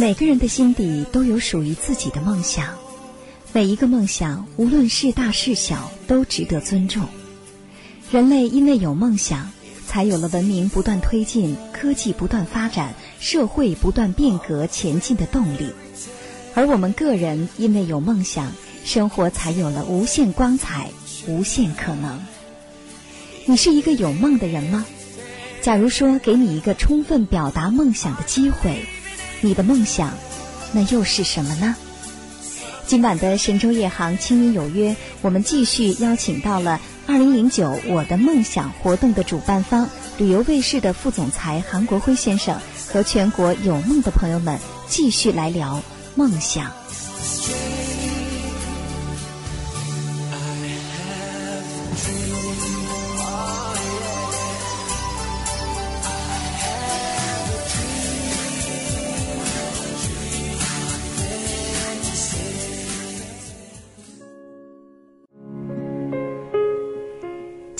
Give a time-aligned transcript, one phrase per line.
[0.00, 2.74] 每个人的心底都有属于自己的梦想，
[3.52, 7.06] 每一个梦想，无论是大是小，都值得尊重。
[8.10, 9.50] 人类因为有梦想，
[9.86, 15.68] 才有了文明不断推进、科技不断发展、社会不断变革前进的动力。
[16.54, 18.50] 而我们个人因为有梦想，
[18.86, 20.90] 生活才有了无限光彩、
[21.26, 22.24] 无限可能。
[23.44, 24.86] 你是一个有梦的人吗？
[25.60, 28.82] 假如说给你一个充分表达梦想的机会。
[29.40, 30.12] 你的梦想，
[30.72, 31.74] 那又是什么呢？
[32.86, 39.88] 今晚的神州夜航清音有约，我们继续邀请到了二零零九我的梦想活动的主办方
[40.18, 45.80] 旅游卫视的副总裁韩国辉先生和全国有梦的朋友们，继续来聊
[46.16, 46.66] 梦想。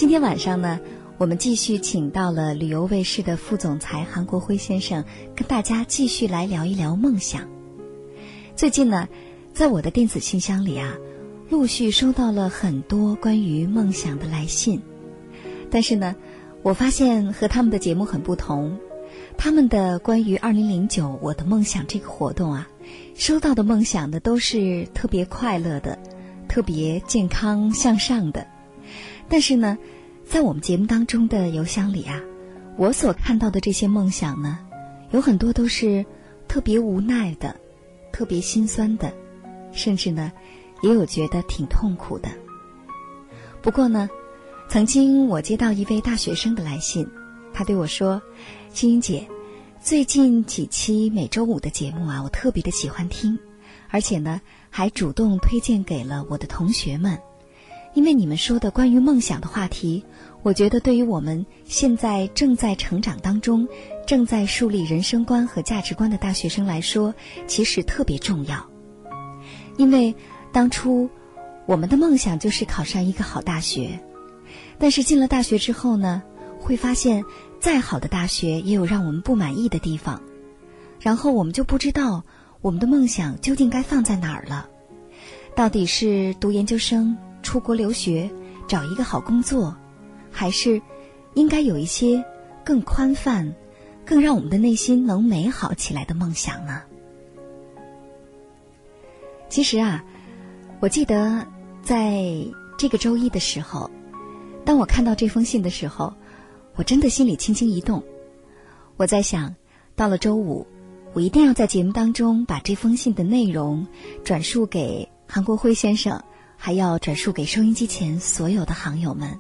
[0.01, 0.81] 今天晚上呢，
[1.19, 5.05] 我们继续请到了旅游卫视的副总裁韩国辉先生，
[5.37, 7.47] 跟大家继续来聊一聊梦想。
[8.57, 9.07] 最近呢，
[9.53, 10.95] 在我的电子信箱里啊，
[11.51, 14.81] 陆续收到了很多关于梦想的来信，
[15.71, 16.17] 但是呢，
[16.63, 18.79] 我发现和他们的节目很不同，
[19.37, 22.67] 他们的关于二零零九我的梦想这个活动啊，
[23.15, 25.99] 收到的梦想呢都是特别快乐的，
[26.49, 28.47] 特别健康向上的，
[29.31, 29.79] 但是呢。
[30.23, 32.23] 在我们节目当中的邮箱里啊，
[32.77, 34.61] 我所看到的这些梦想呢，
[35.11, 36.07] 有很多都是
[36.47, 37.57] 特别无奈的、
[38.13, 39.13] 特别心酸的，
[39.73, 40.31] 甚至呢，
[40.83, 42.29] 也有觉得挺痛苦的。
[43.61, 44.09] 不过呢，
[44.69, 47.05] 曾经我接到一位大学生的来信，
[47.53, 48.23] 他对我说
[48.73, 49.27] ：“青音姐，
[49.81, 53.37] 最近几期每周五的节目啊，我特别的喜欢听，
[53.89, 57.19] 而且呢，还主动推荐给了我的同学们。”
[57.93, 60.05] 因为你们说的关于梦想的话题，
[60.43, 63.69] 我觉得对于我们现在正在成长当中、
[64.07, 67.15] 正在树立人生观和价值观的大学生来说，
[67.47, 68.65] 其实特别重要。
[69.77, 70.15] 因为
[70.53, 71.11] 当初
[71.67, 73.99] 我们的梦想就是考上一个好大学，
[74.79, 76.23] 但是进了大学之后呢，
[76.61, 77.25] 会发现
[77.59, 80.23] 再好的大学也有让我们不满意的地方，
[81.01, 82.25] 然后我们就不知道
[82.61, 84.69] 我们的梦想究竟该放在哪儿了，
[85.57, 87.17] 到底是读研究生？
[87.43, 88.31] 出国留学，
[88.69, 89.77] 找一个好工作，
[90.31, 90.81] 还是
[91.35, 92.25] 应该有一些
[92.65, 93.55] 更宽泛、
[94.05, 96.83] 更让我们的内心能美好起来的梦想呢？
[99.49, 100.05] 其实啊，
[100.81, 101.47] 我记得
[101.83, 102.25] 在
[102.79, 103.91] 这个周一的时候，
[104.65, 106.15] 当我看到这封信的时候，
[106.77, 108.03] 我真的心里轻轻一动。
[108.97, 109.55] 我在想，
[109.97, 110.67] 到了周五，
[111.13, 113.87] 我一定要在节目当中把这封信的内容
[114.23, 116.23] 转述给韩国辉先生。
[116.63, 119.39] 还要转述给收音机前所有的行友们，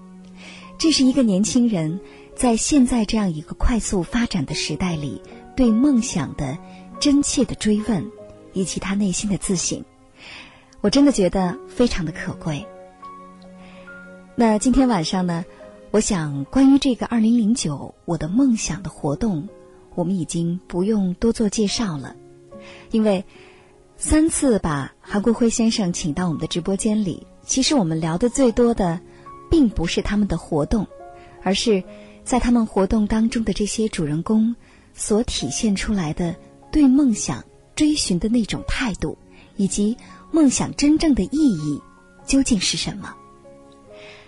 [0.78, 2.00] 这是一个年轻人
[2.34, 5.20] 在现在这样一个快速发展的时代里
[5.54, 6.56] 对梦想的
[6.98, 8.10] 真切的追问，
[8.54, 9.84] 以及他内心的自省。
[10.81, 12.66] 我真的觉得非常的可贵。
[14.34, 15.44] 那今天晚上呢，
[15.91, 19.47] 我想关于这个二零零九我的梦想的活动，
[19.94, 22.16] 我们已经不用多做介绍了，
[22.91, 23.22] 因为。
[24.03, 28.99] 三次把韩国辉先生请到我们的直播间里，其实我们聊的最多的，
[29.50, 30.87] 并不是他们的活动，
[31.43, 31.85] 而是
[32.25, 34.56] 在他们活动当中的这些主人公
[34.94, 36.35] 所体现出来的
[36.73, 37.44] 对梦想
[37.76, 39.19] 追寻的那种态度，
[39.56, 39.99] 以及
[40.32, 41.82] 梦想真正的意义
[42.26, 43.14] 究竟是什么。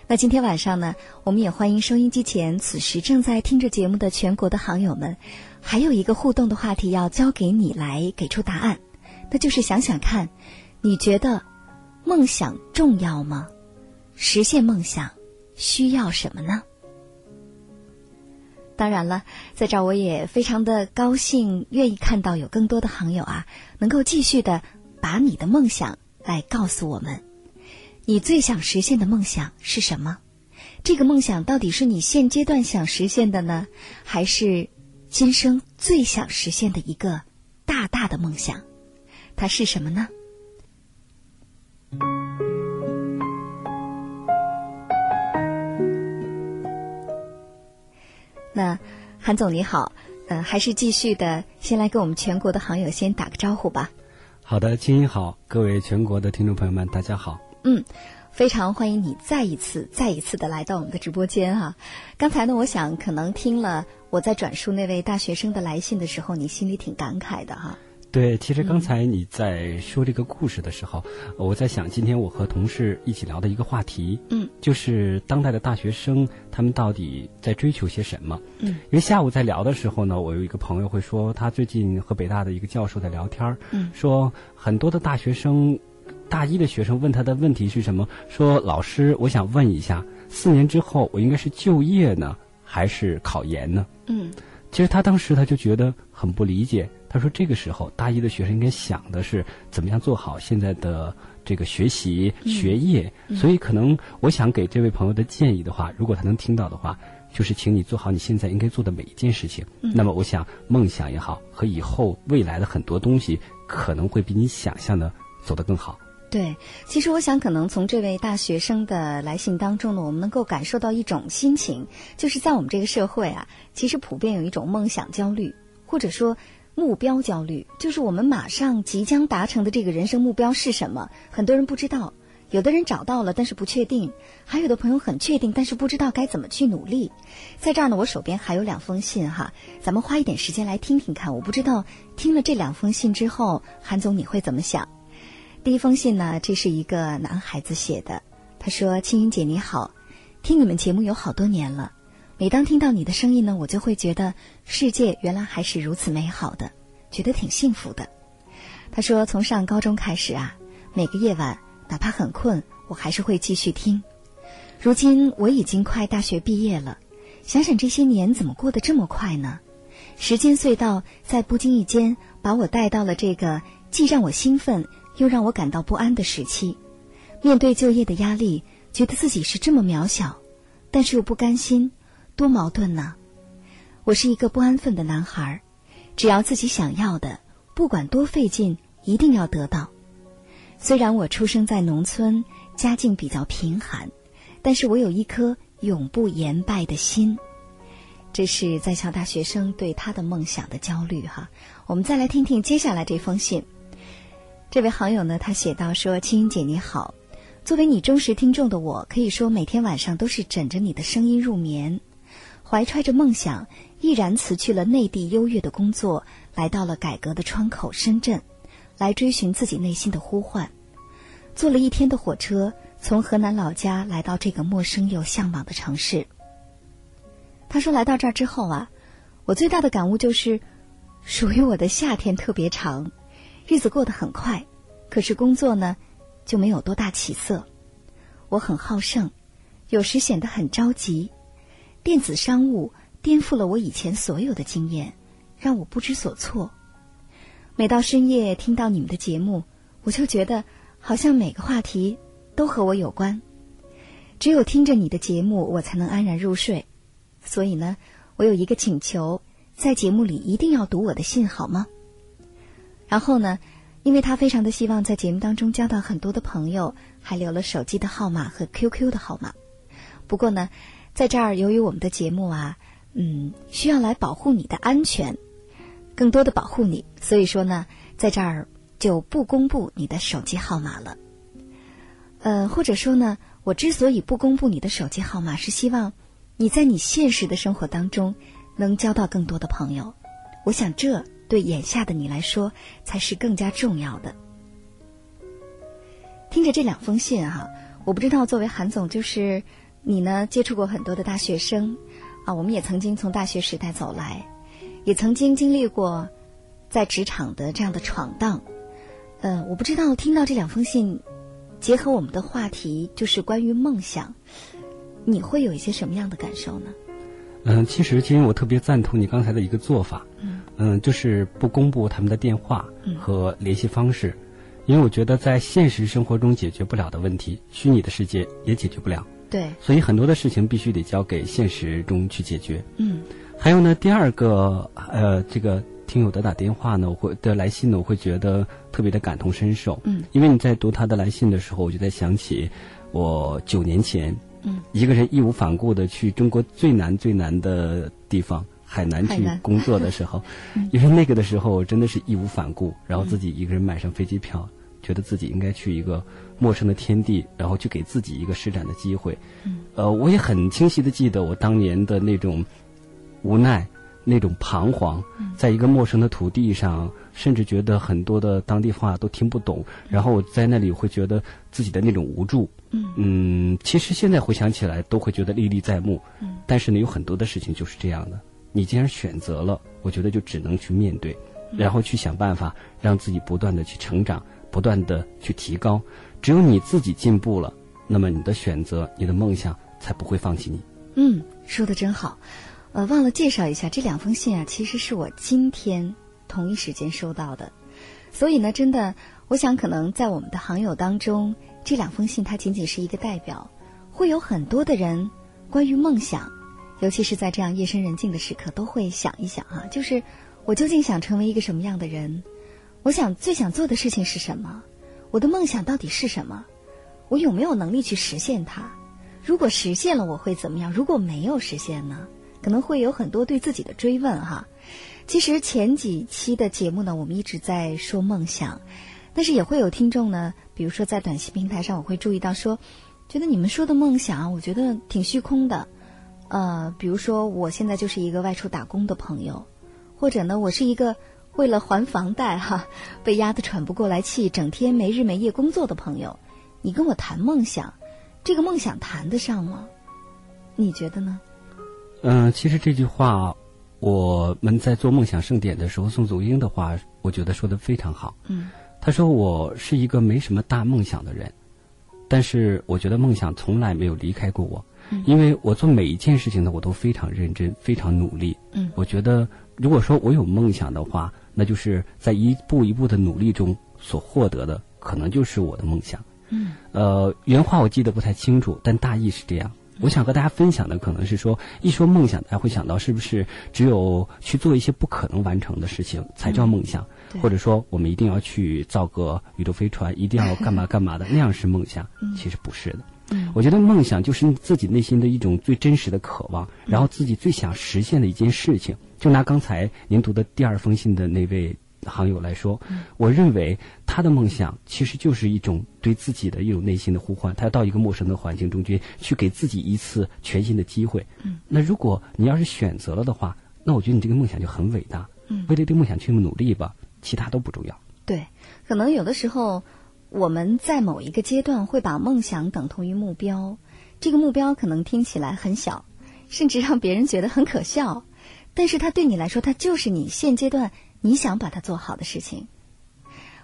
[0.05, 0.93] 那今天晚上呢，
[1.23, 5.17] 我们也欢迎收音机前此时正在听着节目的全国的好友们，
[5.61, 8.77] 还有一个互动的话题要交给你来给出答案。
[9.33, 10.29] 那就是想想看，
[10.81, 11.41] 你觉得
[12.05, 13.47] 梦想重要吗？
[14.15, 15.09] 实现梦想
[15.55, 16.61] 需要什么呢？
[18.75, 19.23] 当然了，
[19.55, 23.47] 在这儿我也非常的高兴，愿意看到有更多的行友啊，
[23.79, 24.61] 能够继续的
[25.01, 27.23] 把你的梦想来告诉我们。
[28.05, 30.19] 你最想实现的梦想是什么？
[30.83, 33.65] 这个梦想到底是你现阶段想实现的呢，
[34.03, 34.69] 还是
[35.09, 37.21] 今生最想实现的一个
[37.65, 38.61] 大大的梦想？
[39.35, 40.07] 它是什么呢？
[48.55, 48.77] 那
[49.19, 49.91] 韩总你好，
[50.27, 53.89] 呃，还是继续的，先来跟我们全国的好友先打个招呼吧。
[54.43, 57.39] 好的，青音好，各位全国的听众朋友们，大家好。
[57.63, 57.83] 嗯，
[58.31, 61.75] 非常欢迎你再一次、再一次的来到我们的直播间哈。
[62.17, 67.77] 刚才呢，我想可能听了我在转述那位大学生的来信的时候，你心里挺感慨的哈。
[68.13, 71.03] 对，其实刚才你在说这个故事的时候，
[71.35, 78.39] 我在想今天我和同事一起聊的一个话题，嗯，就是当代的大学生他们到底在追求些什么？
[78.59, 85.79] 嗯，因为下午在聊的时候呢，我有一个朋友会说，他最近和北大的一个教授在聊天嗯，说很多的大学生，
[86.29, 88.07] 大一的学生问他的问题是什么？
[88.29, 93.83] 说老师，我想问一下，四年之后我应该是就业呢，还是考研呢？
[94.05, 94.31] 嗯，
[94.71, 96.87] 其实他当时他就觉得很不理解。
[97.13, 101.15] 他说：“这个时候，大一的学生应该想的是怎么样做好现在的
[101.45, 103.13] 这个学习学业。
[103.35, 106.97] 所以，可能我想给这位朋友的建议的话，如果他能听到的话，
[107.31, 109.63] 就是请你做好你现在应该做的每一件事情。
[109.79, 115.13] 那么，我想梦想也好，和以后未来的很多东西，可能会比你想象的
[115.45, 115.99] 走得更好。”
[116.31, 116.55] 对，
[116.87, 121.85] 其实我想，可能从这位大学生的来信当中呢，我们能够感受到一种心情，
[122.17, 125.53] 就是在我们这个社会啊，其实普遍有一种梦想焦虑，
[125.85, 126.35] 或者说。
[126.75, 131.09] 目标焦虑就是我们马上即将达成的这个人生目标是什么？
[131.29, 132.13] 很多人不知道，
[132.49, 134.09] 有的人找到了，但是不确定；
[134.45, 137.11] 还有的朋友很确定，但是不知道该怎么去努力。
[137.59, 141.35] 在这儿呢，我手边还有两封信哈，咱们花一点时间来听听看。
[141.35, 141.85] 我不知道
[142.15, 144.89] 听了这两封信之后，韩总你会怎么想？
[145.63, 148.21] 第一封信呢，这是一个男孩子写的，
[148.59, 149.91] 他说：“青云姐你好，
[150.41, 151.91] 听你们节目有好多年了。”
[152.37, 154.33] 每当听到你的声音呢，我就会觉得
[154.65, 156.71] 世界原来还是如此美好的，
[157.11, 158.09] 觉得挺幸福的。
[158.91, 160.55] 他说，从上高中开始啊，
[160.93, 164.01] 每个夜晚哪怕很困，我还是会继续听。
[164.81, 166.97] 如今我已经快大学毕业了，
[167.43, 169.59] 想想这些年怎么过得这么快呢？
[170.17, 174.87] 时间隧道在不经意间把我带到了这个既让我兴奋
[175.17, 176.77] 又让我感到不安的时期。
[177.41, 180.37] 面对就业的压力，觉得自己是这么渺小，
[180.91, 181.91] 但是又不甘心。
[182.35, 183.13] 多矛盾呢！
[184.03, 185.61] 我是一个不安分的男孩，
[186.15, 187.39] 只要自己想要的，
[187.75, 189.91] 不管多费劲，一定要得到。
[190.79, 192.43] 虽然我出生在农村，
[192.75, 194.09] 家境比较贫寒，
[194.63, 197.37] 但是我有一颗永不言败的心。
[198.33, 201.51] 这是在校大学生对他的梦想的焦虑哈。
[201.85, 203.63] 我们再来听听接下来这封信。
[204.71, 207.13] 这位好友呢，他写道说：“青音姐你好，
[207.63, 212.01] 作为你忠实听众的我，可以说每天晚上都是枕着你的声音入眠。”
[212.73, 213.67] 怀揣着梦想，
[214.01, 216.25] 毅然辞去了内地优越的工作，
[216.55, 218.41] 来到了改革的窗口深圳，
[218.97, 220.71] 来追寻自己内心的呼唤。
[221.53, 226.25] 坐了一天的火车，从河南老家来到这个陌生又向往的城市。
[227.69, 228.89] 他说：“来到这儿之后啊，
[229.45, 230.59] 我最大的感悟就是，
[231.21, 233.11] 属于我的夏天特别长，
[233.67, 234.65] 日子过得很快，
[235.11, 235.95] 可是工作呢，
[236.43, 237.67] 就没有多大起色。
[238.49, 239.29] 我很好胜，
[239.89, 241.29] 有时显得很着急。”
[242.03, 242.91] 电子商务
[243.21, 245.13] 颠覆了我以前所有的经验，
[245.57, 246.69] 让我不知所措。
[247.77, 249.63] 每到深夜听到你们的节目，
[250.03, 250.65] 我就觉得
[250.99, 252.17] 好像每个话题
[252.55, 253.41] 都和我有关。
[254.37, 256.85] 只有听着你的节目，我才能安然入睡。
[257.41, 257.95] 所以呢，
[258.35, 259.41] 我有一个请求，
[259.73, 261.87] 在节目里一定要读我的信，好吗？
[263.07, 263.59] 然后呢，
[264.03, 269.53] 因为他非常的希望在节目当中交到很多的朋友，还留了手机的号码和 QQ 的号码。
[270.27, 270.69] 不过呢。
[271.13, 272.77] 在这儿，由于我们的节目啊，
[273.13, 275.37] 嗯，需要来保护你的安全，
[276.15, 277.85] 更多的保护你，所以说呢，
[278.17, 278.67] 在这儿
[278.97, 281.17] 就不公布你的手机号码了。
[282.39, 286.13] 呃，或者说呢，我之所以不公布你的手机号码，是希望
[286.57, 288.33] 你在你现实的生活当中
[288.75, 290.15] 能交到更多的朋友。
[290.65, 292.71] 我想，这对眼下的你来说
[293.03, 294.35] 才是更加重要的。
[296.49, 297.69] 听着这两封信哈，
[298.03, 299.61] 我不知道作为韩总就是。
[300.03, 300.45] 你呢？
[300.47, 301.97] 接触过很多的大学生，
[302.45, 304.45] 啊，我们也曾经从大学时代走来，
[305.05, 306.27] 也曾经经历过
[306.89, 308.61] 在职场的这样的闯荡。
[309.39, 311.19] 嗯，我不知道听到这两封信，
[311.79, 314.35] 结合我们的话题，就是关于梦想，
[315.23, 316.87] 你会有一些什么样的感受呢？
[317.63, 322.85] 嗯，其实今天我特别赞同你刚才的一个做法，嗯，嗯，就是不公布他们的电话
[323.17, 324.37] 和联系方式，
[324.85, 329.25] 因为我觉得在现实生活中解决不了的问题，虚拟的世界也解决不了。
[329.53, 332.83] 对，所以很多的事情必须得交给现实中去解决。
[332.97, 333.21] 嗯，
[333.55, 340.01] 还有呢，第二个呃，这个听友的打电话呢，我会的来信呢，我会觉得特别的感同身受。
[340.05, 342.67] 嗯，因为你在读他的来信的时候，我就在想起
[343.11, 348.65] 我九年前，嗯，一个人义无反顾的去中国最难最难的地方。
[348.85, 350.43] 海南去工作的时候，
[350.91, 354.69] 因为那个的时候真的是义无反顾，然后自己一个人买上飞机票，
[355.03, 356.23] 觉得自己应该去一个
[356.57, 359.37] 陌生的天地，然后去给自己一个施展的机会。
[359.65, 362.65] 嗯呃，我也很清晰的记得我当年的那种
[363.43, 363.85] 无奈、
[364.23, 365.23] 那种彷徨，
[365.55, 372.69] 在一个陌生的土地上，甚至觉得很多的当地话都听不懂，然后我在那里会觉得自己的那种无助。
[373.17, 376.21] 嗯，其实现在回想起来都会觉得历历在目。
[376.39, 378.39] 嗯，但是呢，有很多的事情就是这样的。
[378.71, 381.35] 你既然选择了，我觉得就只能去面对，
[381.77, 384.43] 然后去想办法让自己不断的去成长，
[384.73, 386.01] 不断的去提高。
[386.41, 387.71] 只有你自己进步了，
[388.07, 390.81] 那么你的选择、你的梦想才不会放弃你。
[391.13, 392.39] 嗯，说的真好。
[392.91, 396.15] 呃，忘了介绍一下，这两封信啊，其实是我今天
[396.47, 397.71] 同一时间收到的。
[398.31, 399.13] 所以呢，真的，
[399.47, 403.69] 我想可能在我们的行友当中，这两封信它仅仅是一个代表，
[404.11, 405.29] 会有很多的人
[405.69, 406.51] 关于梦想。
[406.99, 410.21] 尤其是在这样夜深人静的时刻，都会想一想啊，就是
[410.65, 412.43] 我究竟想成为一个什么样的人？
[413.03, 414.81] 我想最想做的事情是什么？
[415.29, 416.65] 我的梦想到底是什么？
[417.27, 418.91] 我有没有能力去实现它？
[419.43, 420.93] 如果实现了，我会怎么样？
[420.93, 422.27] 如果没有实现呢？
[422.61, 424.67] 可能会有很多对自己的追问哈。
[425.27, 428.79] 其实前几期的节目呢，我们一直在说梦想，
[429.33, 432.79] 但是也会有听众呢，比如说在短信平台上，我会注意到说，
[433.27, 435.89] 觉得你们说的梦想，我觉得挺虚空的。
[436.47, 439.65] 呃，比如说，我现在就是一个外出打工的朋友，
[440.15, 441.17] 或者呢，我是一个
[441.55, 442.87] 为了还房贷哈，
[443.23, 446.39] 被压得喘不过来气，整天没日没夜工作的朋友。
[446.81, 447.93] 你跟我谈梦想，
[448.43, 449.85] 这个梦想谈得上吗？
[450.75, 451.39] 你觉得呢？
[452.23, 453.55] 嗯，其实这句话，
[453.99, 458.35] 我们在做梦想盛典的时候，宋祖英的话，我觉得说的非常好。
[458.47, 458.69] 嗯，
[458.99, 461.53] 他说我是一个没什么大梦想的人，
[462.27, 464.83] 但是我觉得梦想从来没有离开过我。
[465.25, 468.57] 因为我做每一件事情呢，我都非常认真，非常努力。
[468.71, 476.23] 嗯，我觉得如果说我有梦想的话，那就是在一步一步的努力中所获得的，可能就是我的梦想。
[476.49, 479.71] 嗯，呃，原话我记得不太清楚，但大意是这样。
[480.01, 487.05] 我想和大家分享的可能是说，一说梦想，大家会想到是不是只有去做一些不可能完成的事情才叫梦想，
[487.41, 492.05] 或者说我们一定要去造个宇宙飞船，一定要干嘛 干嘛的那样是梦想？
[492.35, 492.99] 其实不是的。
[493.53, 498.95] 我觉得梦想就是自己内心的一种最真实的渴望，然后自己最想实现的一件事情。
[499.17, 501.75] 就拿刚才您读的第二封信的那位
[502.05, 502.79] 行友来说，
[503.17, 507.55] 我认为他的梦想其实就是一种对自己的一种内心的呼唤。
[507.55, 511.25] 他要到一个陌生的环境中去，去给自己一次全新的机会。
[511.67, 515.27] 那如果你要是选择了的话，那我觉得你这个梦想就很伟大。
[515.67, 517.97] 为了这个梦想去努力吧，其他都不重要。
[518.25, 518.45] 对，
[518.87, 519.81] 可能有的时候。
[520.33, 523.77] 我们在某一个阶段会把梦想等同于目标，
[524.19, 526.05] 这个目标可能听起来很小，
[526.49, 528.23] 甚至让别人觉得很可笑，
[528.73, 530.89] 但是它对你来说，它就是你现阶段
[531.21, 532.67] 你想把它做好的事情。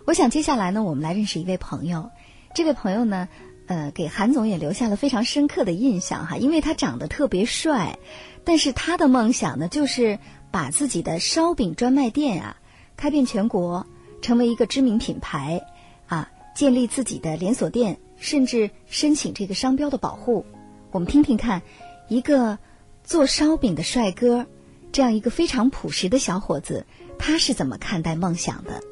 [0.06, 2.12] 我想接下来呢，我们来认识一位朋友，
[2.54, 3.28] 这位朋友呢，
[3.66, 7.98] 呃，给韩总也留下了非常深刻的印象哈，因为他长得特别帅，
[8.44, 10.20] 但是他的梦想呢，就是
[10.52, 12.58] 把自己的烧饼专卖店啊
[12.96, 13.88] 开遍全国，
[14.22, 15.60] 成为一个知名品牌。
[16.60, 20.46] 建立自己的连锁店，甚至申请这个商标的保护。
[20.92, 21.62] 我们听听看，
[22.10, 22.58] 一个
[23.02, 24.46] 做烧饼的帅哥，
[24.92, 26.86] 这样一个非常朴实的小伙子，
[27.18, 28.84] 他是怎么看待梦想的？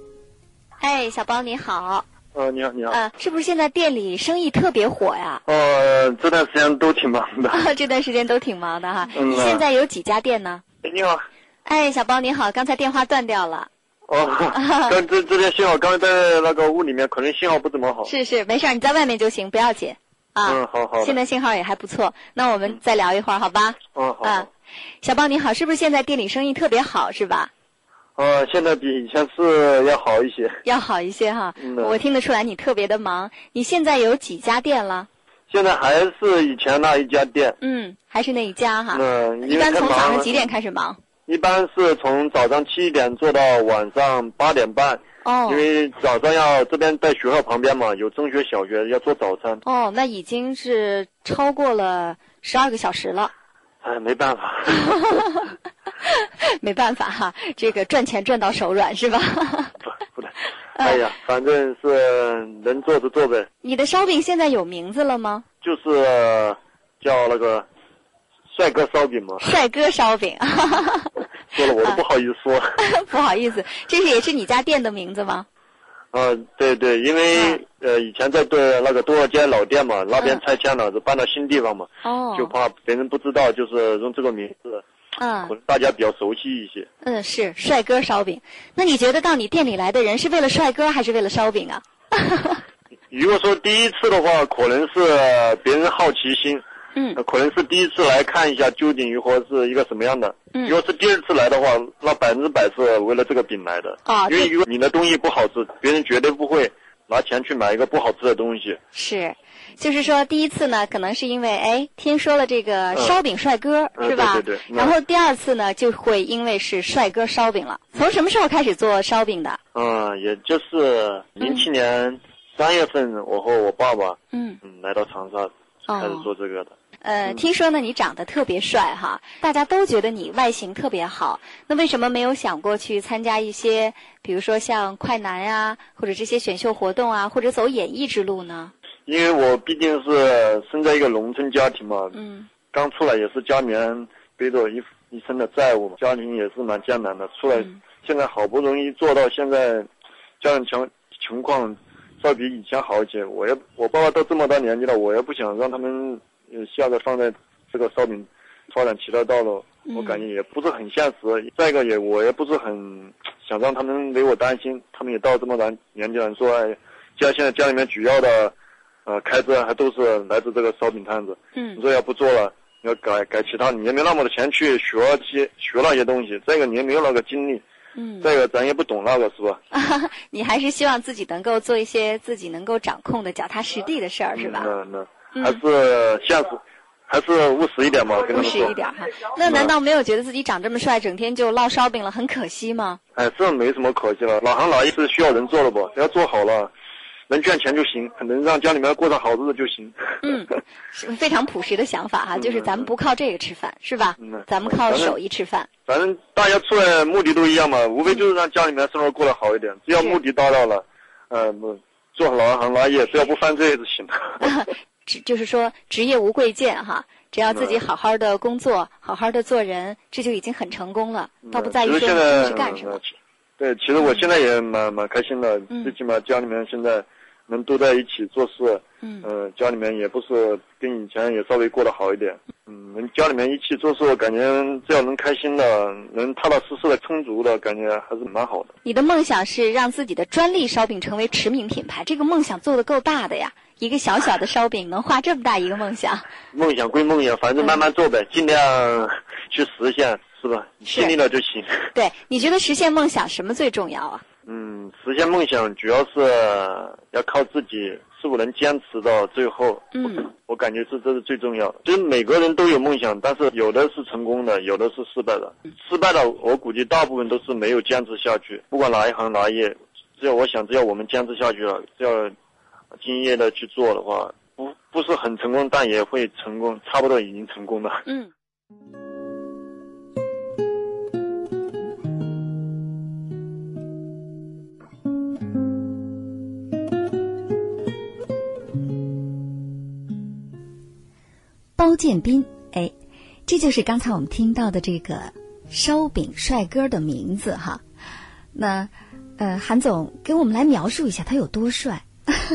[0.79, 2.05] 哎，小包你好。
[2.31, 2.91] 呃，你好，你好。
[2.91, 5.41] 呃，是不是现在店里生意特别火呀？
[5.47, 7.51] 呃，这段时间都挺忙的。
[7.75, 9.09] 这段时间都挺忙的哈。
[9.13, 10.63] 你现在有几家店呢？
[10.83, 11.19] 哎你好。
[11.63, 13.67] 哎，小包你好，刚才电话断掉了。
[14.07, 14.25] 哦，
[14.89, 18.03] 刚这这边信号，刚在那个屋里面，可能信号不怎么好。
[18.05, 19.95] 是是，没事儿，你在外面就行，不要紧。
[20.33, 21.03] 啊，嗯，好好。
[21.03, 23.75] 现在信号也还不错，那我们再聊一会儿，好吧？
[23.95, 24.23] 嗯，好。
[24.23, 24.47] 啊，
[25.01, 27.51] 小包你好，是不是现在店里生意特别好，是吧？
[28.15, 30.49] 呃，现在比以前是要好一些。
[30.63, 31.53] 要好一些哈，
[31.85, 33.29] 我听得出来你特别的忙。
[33.51, 35.07] 你现在有几家店了？
[35.51, 37.53] 现在还是以前那一家店。
[37.61, 38.97] 嗯，还是那一家哈。
[38.99, 40.95] 嗯，一般从早上几点开始忙？
[41.27, 49.59] 一般是从早上七点做到晚上八点半，哦，因为早上要这边在学校旁边嘛，有中学、小学要做早餐。
[49.65, 53.29] 哦，那已经是超过了十二个小时了。
[53.81, 54.55] 哎，没办法，
[56.61, 59.19] 没办法哈，这个赚钱赚到手软是吧？
[59.83, 60.29] 不，不对。
[60.77, 63.45] 哎呀，反正是能做就做呗。
[63.61, 65.43] 你的烧饼现在有名字了吗？
[65.61, 66.55] 就是
[67.01, 67.65] 叫那个
[68.57, 69.35] 帅哥烧饼吗。
[69.39, 70.35] 帅哥烧饼，
[71.51, 72.59] 说了我都不好意思说。
[73.09, 75.45] 不好意思，这是也是你家店的名字吗？
[76.11, 84.83] 嗯，对对，因为呃以前在对那个多少街老店嘛，那边拆迁了，就搬到新地方嘛，哦，就怕别人不知道，就是用这个名字，
[85.19, 86.87] 嗯可能大家比较熟悉一些。
[87.01, 88.41] 嗯，是帅哥烧饼。
[88.73, 91.81] 那你觉得到你店里来的人是为了帅哥还是为了烧饼啊？
[93.09, 96.59] 如果说第一次的话，可能是别人好奇心，
[96.99, 100.33] 嗯呃可能是第一次来看一下究竟鱼活是一个什么样的。
[100.53, 101.67] 嗯如果是第二次来的话，
[102.01, 103.95] 那百分之百是为了这个饼来的。
[104.03, 106.69] 啊因为如果你的东西不好吃，别人绝对不会
[107.05, 108.75] 拿钱去买一个不好吃的东西。
[108.91, 109.33] 是，
[109.75, 114.33] 就是说第一次呢，可能是因为哎听说了这个嗯烧饼帅哥、嗯是吧？
[114.33, 117.79] 对对对嗯然后第二次呢，就会因为是帅哥烧饼了。
[117.93, 119.59] 从什么时候开始做烧饼的？
[119.73, 122.19] 嗯，也就是零七年
[122.57, 125.47] 三月份，我和我爸爸嗯，嗯来到长沙
[125.87, 126.71] 开始做这个的。
[127.07, 131.39] 呃，听说呢你长得特别帅哈，大家都觉得你外形特别好。
[131.65, 138.73] 那为什么没有想过去参加一些，比如说像快男呀、或者这些选秀活动啊，或者走演艺之路呢？
[139.05, 147.25] 因为我毕竟是生在一个农村家庭嘛，嗯刚出来也是家里面背着一一身的债务，家庭也是蛮艰难的。
[147.39, 149.81] 出来嗯现在好不容易做到现在，
[150.41, 150.89] 家庭情
[151.25, 151.73] 情况
[152.23, 153.23] 要比以前好一些。
[153.23, 156.19] 我也我爸爸都这么大年纪了，我也不想让他们
[156.51, 157.33] 呃下个放在
[157.71, 158.25] 这个烧饼
[158.73, 161.53] 发展其他道路，嗯我感觉也不是很现实。
[161.57, 163.13] 再一个也我也不是很
[163.47, 166.77] 想让他们为我担心，他们也到这么大年纪了，说哎，
[167.19, 168.51] 家现在家里面主要的
[169.05, 171.37] 呃开支还都是来自这个烧饼摊子。
[171.55, 176.39] 嗯你嗯说要不做了，要改改其他，你也没那么多钱去学些学那些东西。
[176.45, 177.61] 再一个，你也没有那个精力，
[177.95, 179.59] 嗯，再一个，咱也不懂那个，是吧？
[180.29, 184.63] 你还是希望自己能够做一些自己能够掌控的、脚踏实地的事儿，是吧？
[184.65, 185.07] 嗯那
[185.43, 186.45] 还是现实，
[187.05, 188.65] 还是务实一点嘛，跟他务们说。
[188.65, 189.05] 实一点哈。
[189.37, 192.99] 那难道没有觉得自己长这么帅，整天就烙烧饼了，很可惜吗？
[193.15, 195.89] 哎，这没什么可惜了，哪行哪业是需要人做的不？
[195.95, 196.71] 只要做好了，
[197.27, 199.91] 能赚钱就行，能让家里面过上好日子就行。
[200.23, 200.45] 嗯，
[200.91, 204.43] 是非常朴实的想法哈，嗯就是咱们不靠这个吃饭，是吧嗯？
[204.47, 205.67] 咱们靠手艺吃饭。
[205.85, 209.73] 反正大家出来目的都一样嘛，无非就是让家里面生活过得好一点。
[209.85, 210.83] 只要目的达到了，
[211.29, 211.53] 呃，
[212.13, 214.65] 做好哪行哪业，只要不犯罪就行了。
[215.07, 221.27] 只就是说职业无贵贱哈，只要自己嗯好好的工作，好好的做人，这就已经很成功了。
[221.51, 223.15] 倒不在于说你是干什么嗯。
[223.57, 227.03] 对，其实我现在也蛮蛮开心的，嗯最起码家里面现在
[227.47, 234.39] 能都在一起做事，嗯呃，家里面也不是跟以前也稍微过得好一点，嗯，能家里面一起做事，感觉
[234.87, 238.75] 只要能开心的，能踏踏实实的、充足的，感觉还是蛮好的。
[238.83, 243.51] 你的梦想是让自己的专利烧饼成为驰名品牌，这个梦想做的够大的呀！
[243.79, 246.19] 一个小小的烧饼能画这么大一个梦想，
[246.51, 249.09] 梦想归梦想，反正慢慢做呗，尽量
[249.49, 250.67] 去实现，是吧？
[250.83, 251.63] 尽力了就行。
[251.93, 254.21] 对，你觉得实现梦想什么最重要啊？
[254.49, 256.21] 嗯，实现梦想主要是
[257.11, 257.89] 要靠自己
[258.21, 259.81] 是否能坚持到最后。
[259.93, 261.81] 嗯，我感觉是这是最重要的。
[261.83, 265.53] 就是每个人都有梦想，但是有的是成功的，有的是失败的。
[265.89, 268.63] 失败的，我估计大部分都是没有坚持下去。
[268.69, 269.75] 不管哪一行哪一业，
[270.17, 272.29] 只要我想，只要我们坚持下去了，只要
[273.01, 278.01] 敬业的去做的话，不不是很成功，但也会成功，差不多已经成功了。
[278.05, 278.31] 嗯。
[291.87, 292.91] 包建斌，哎，
[293.45, 295.31] 这就是刚才我们听到的这个
[295.69, 297.79] 烧饼帅哥的名字哈。
[298.51, 298.89] 那，
[299.37, 302.03] 呃，韩总给我们来描述一下他有多帅。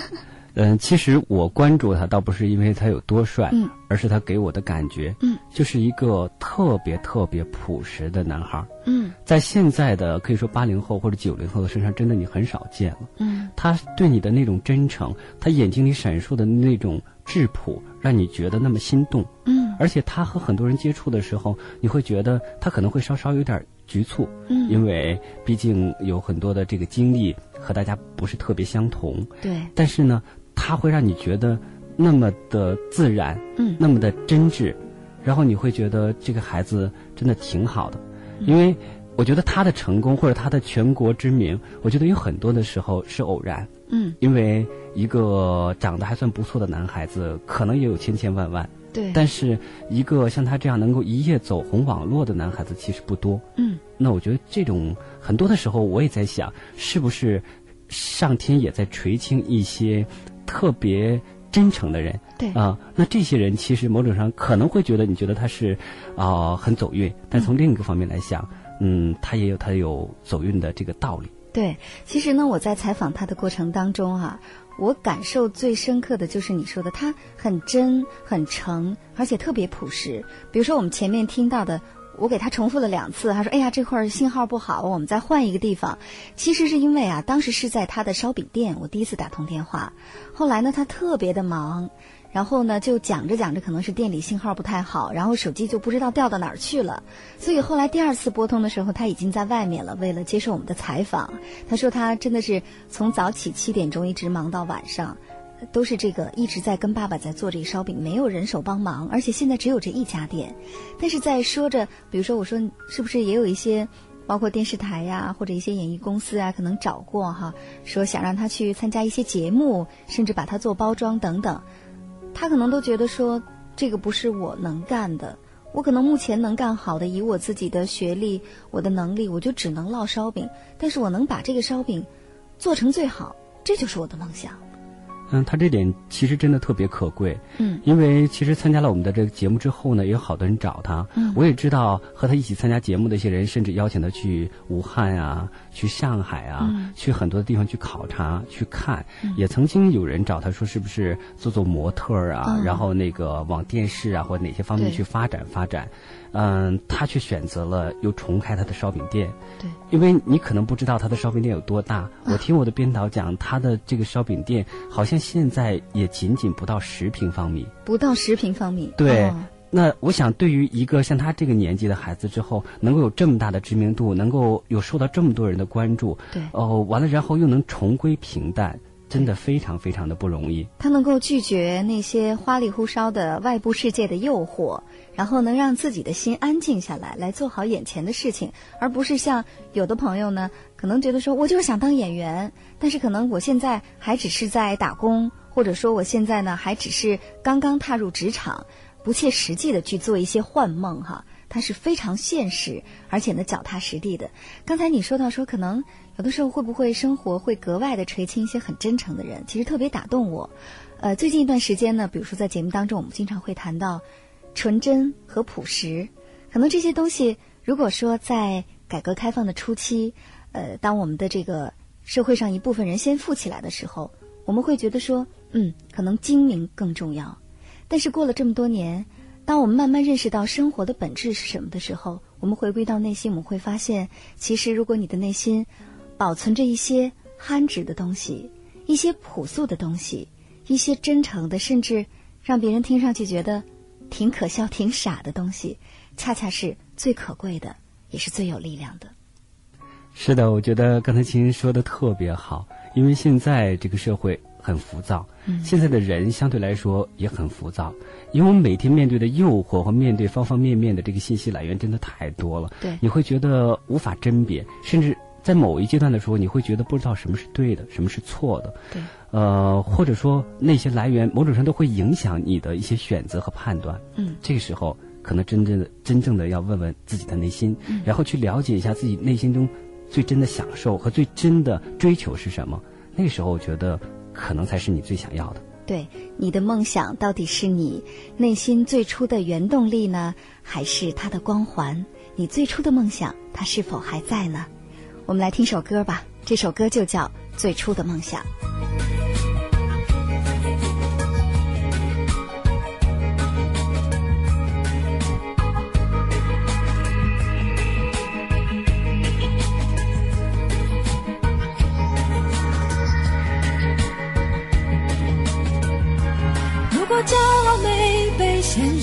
[0.52, 8.68] 嗯，其实我关注他倒不是因为他有多帅，嗯，而是他给我的感觉，嗯，就是一个特别特别朴实的男孩儿。
[8.84, 12.98] 嗯在现在的可以说八零后或者九零后的身上，真的你很少见了。
[13.16, 19.24] 嗯他对你的那种真诚，他眼睛里闪烁的那种质朴，让你觉得那么心动。
[19.46, 19.74] 嗯。
[19.78, 29.26] 而且他和很多人接触的时候，你会觉得他可能会稍稍有点局促，嗯，因为毕竟有很多的这个经历和大家不是特别相同。
[29.40, 30.22] 对，但是呢，
[30.54, 31.58] 他会让你觉得
[31.96, 33.74] 那么的自然，嗯。
[33.78, 34.74] 那么的真挚，
[35.24, 37.98] 然后你会觉得这个孩子真的挺好的，
[38.40, 38.76] 因为
[39.16, 49.56] 我觉得他的成功或者他的全国知名，我觉得有很多的时候是偶然，嗯因为一个长得还算不错的男孩子，可能也有千千万万，对，但是
[49.88, 53.40] 一个像他这样能够一夜走红网络的男孩子其实不多。
[53.56, 57.40] 嗯那我觉得这种很多的时候，我也在想，是不是
[57.88, 60.04] 上天也在垂青一些
[60.44, 61.20] 特别
[61.52, 62.18] 真诚的人。
[62.38, 65.78] 对啊，那这些人其实某种上可能会觉得你觉得他是
[66.16, 68.48] 啊、很走运，但从另一个方面来想，
[68.80, 71.28] 嗯，他也有他有走运的这个道理。
[71.52, 74.40] 对，其实呢，我在采访他的过程当中啊，
[74.78, 80.24] 我感受最深刻的就是你说的，他很真、很诚，而且特别朴实。
[80.50, 81.80] 比如说我们前面听到的，
[82.16, 85.98] 我给他重复了两次，他说：“哎呀，这块儿信号不好，我们再换一个地方。”
[86.36, 89.92] 其实是因为啊，当时是在他的烧饼店，我第一次打通电话。
[90.32, 91.90] 后来呢，他特别的忙。
[92.32, 97.02] 然后呢，就讲着讲着，可能是店里信号不太好，然后手机就不知道掉到哪儿去了。
[97.38, 101.34] 所以后来第二次拨通的时候，他已经在外面了，为了接受我们的采访。
[101.68, 105.16] 他说他真的是从早起七点钟一直忙到晚上，
[105.72, 110.54] 都是这个一直在跟爸爸在做这个烧饼，没有人手帮忙，而且现在只有这一家店。
[110.98, 113.86] 但是在说着，比如说我说是不是也有一些。
[114.24, 117.52] 包括电视台呀、或者一些演艺公司啊，可能找过哈，
[117.84, 121.60] 说想让他去参加一些节目，甚至把他做包装等等。
[122.34, 123.42] 他可能都觉得说
[123.76, 125.36] 这个不是我能干的，
[125.72, 128.40] 我可能目前能干好的，以我自己的学历、
[128.70, 130.48] 我的能力，我就只能烙烧饼。
[130.78, 132.04] 但是我能把这个烧饼
[132.58, 134.52] 做成最好，这就是我的梦想。
[135.32, 137.36] 嗯，他这点其实真的特别可贵。
[137.58, 141.06] 嗯，因为其实参加了我们的这个节目之后呢，也有好多人找他。
[141.16, 149.04] 嗯我也知道和他一起参加节目的一些人，甚至邀请他去武汉啊，去上海啊，嗯去很多的地方去考察、去看。
[149.36, 155.88] 也曾经有人找他说，是不是做做模特啊，嗯然后那个往电视啊或者哪些方面对去发展发展。
[156.32, 159.30] 嗯，他却选择了又重开他的烧饼店。
[159.60, 162.08] 对，因为你可能不知道他的烧饼店有多大。
[162.24, 167.66] 我听我的编导讲，他的这个烧饼店好像现在也仅仅不到十平方米。
[167.84, 168.92] 不到十平方米。
[168.96, 178.78] 对哦那我想，对于一个像他这个年纪的孩子，之后能够有这么大的知名度，能够有受到这么多人的关注，对哦，完了，然后又能重归平淡，
[179.12, 180.66] 真的非常非常的不容易。
[180.78, 184.80] 他能够拒绝那些花里胡哨的外部世界的诱惑，
[185.14, 189.44] 然后能让自己的心安静下来，来做好眼前的事情，而不是像
[189.74, 198.64] 有的朋友呢，可能觉得说我就是想当演员，但是可能我现在还只是在打工，或者说我现在呢还只是刚刚踏入职场，
[199.04, 201.26] 不切实际的去做一些幻梦哈。
[201.50, 204.30] 他是非常现实，而且呢脚踏实地的。
[204.64, 205.84] 刚才你说到说，可能
[206.22, 210.48] 有的时候会不会生活会格外的垂青一些很真诚的人，其实特别打动我。
[211.00, 214.00] 呃，最近一段时间呢，比如说在节目当中，我们经常会谈到
[214.54, 216.08] 纯真和朴实，
[216.52, 220.14] 可能这些东西，如果说在改革开放的初期，
[220.52, 224.08] 呃，当我们的这个社会上一部分人先富起来的时候，
[224.44, 227.36] 我们会觉得说，嗯，可能精明更重要。
[227.88, 229.04] 但是过了这么多年，
[229.44, 235.66] 当我们慢慢认识到生活的本质是什么的时候，我们回归到内心，我们会发现，其实如果你的内心
[236.22, 238.48] 保存着一些憨直的东西，
[238.86, 240.28] 一些朴素的东西，
[240.68, 242.06] 一些真诚的，甚至
[242.44, 243.60] 让别人听上去觉得
[244.08, 245.76] 挺可笑、挺傻的东西，
[246.16, 247.74] 恰恰是最可贵的，
[248.10, 249.08] 也是最有力量的。
[250.14, 257.92] 是的，我觉得刚才青青说的特别好，因为现在这个社会很浮躁，嗯现在的人相对来说也很浮躁，
[258.30, 279.68] 因为我们每天面对的诱惑和面对方方面面的这个信息来源真的太多了，对你会觉得无法甄别，甚至在某一阶段的时候，你会觉得不知道什么是对的，什么是错的，对，呃，或者说那些来源某种程度会影响你的一些选择和判断，嗯，这个时候可能真正的真正的要问问自己的内心，嗯然后去了解一下自己内心中
[280.08, 282.80] 最真的享受和最真的追求是什么。
[283.16, 283.98] 那个时候，我觉得
[284.32, 285.62] 可能才是你最想要的。
[285.84, 288.02] 对，你的梦想到底是你
[288.36, 292.06] 内心最初的原动力呢，还是它的光环？
[292.36, 294.64] 你最初的梦想，它是否还在呢？
[295.24, 297.20] 我们来听首歌吧，这首歌就叫
[297.56, 298.40] 《最初的梦想》。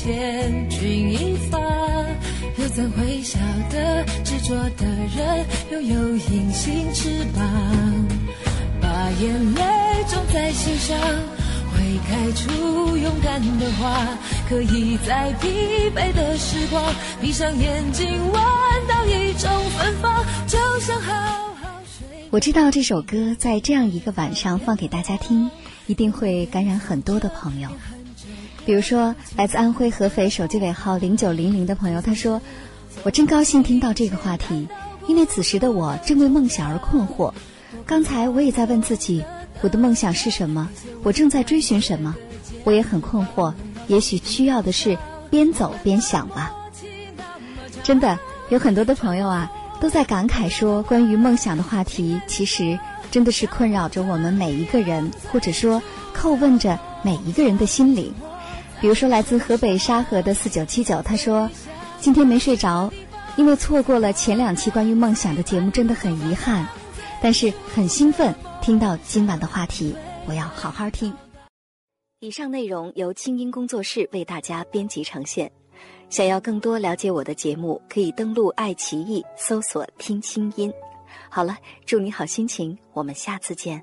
[0.00, 1.58] 千钧一发，
[2.56, 3.36] 又怎会晓
[3.68, 7.44] 得执着的人拥有隐形翅膀？
[8.80, 9.62] 把眼泪
[10.08, 10.96] 种在心上。
[11.74, 14.06] 会开出勇敢的花，
[14.48, 18.40] 可以在疲惫的时光，闭上眼睛闻
[18.88, 21.12] 到一种芬芳，就像好
[21.60, 22.28] 好睡。
[22.30, 25.50] 我知道这首歌在这样一个晚上放给大家听，
[25.88, 27.68] 一定会感染很多的朋友。
[28.68, 32.38] 比如说，来自安徽合肥手机尾号零九零零的朋友，他说
[33.02, 34.68] ：“我真高兴听到这个话题，
[35.06, 37.32] 因为此时的我正为梦想而困惑。
[37.86, 39.24] 刚才我也在问自己。”
[39.62, 40.68] 我的梦想是什么？
[41.02, 42.14] 我正在追寻什么？
[42.64, 43.54] 我也很困惑。
[43.86, 44.98] 也许需要的是
[45.30, 46.54] 边走边想吧。
[47.82, 48.18] 真的，
[48.50, 49.50] 有很多的朋友啊，
[49.80, 52.78] 都在感慨说，关于梦想的话题，其实
[53.10, 55.82] 真的是困扰着我们每一个人，或者说
[56.14, 58.12] 叩问着每一个人的心灵。
[58.80, 61.50] 比如说，来自河北沙河的四九七九，他说
[62.00, 62.92] ：“今天没睡着，
[63.36, 66.66] 因为错过了前两期关于梦想的节目，真的很遗憾，
[67.20, 69.94] 但是很兴奋。”听到今晚的话题，
[70.26, 71.12] 我要好好听。
[72.20, 75.50] 以上内容由清音工作室为大家编辑呈现。
[76.10, 80.72] 想要更多了解我的节目，可以登录爱奇艺搜索“听清音”。
[81.30, 83.82] 好了，祝你好心情，我们下次见。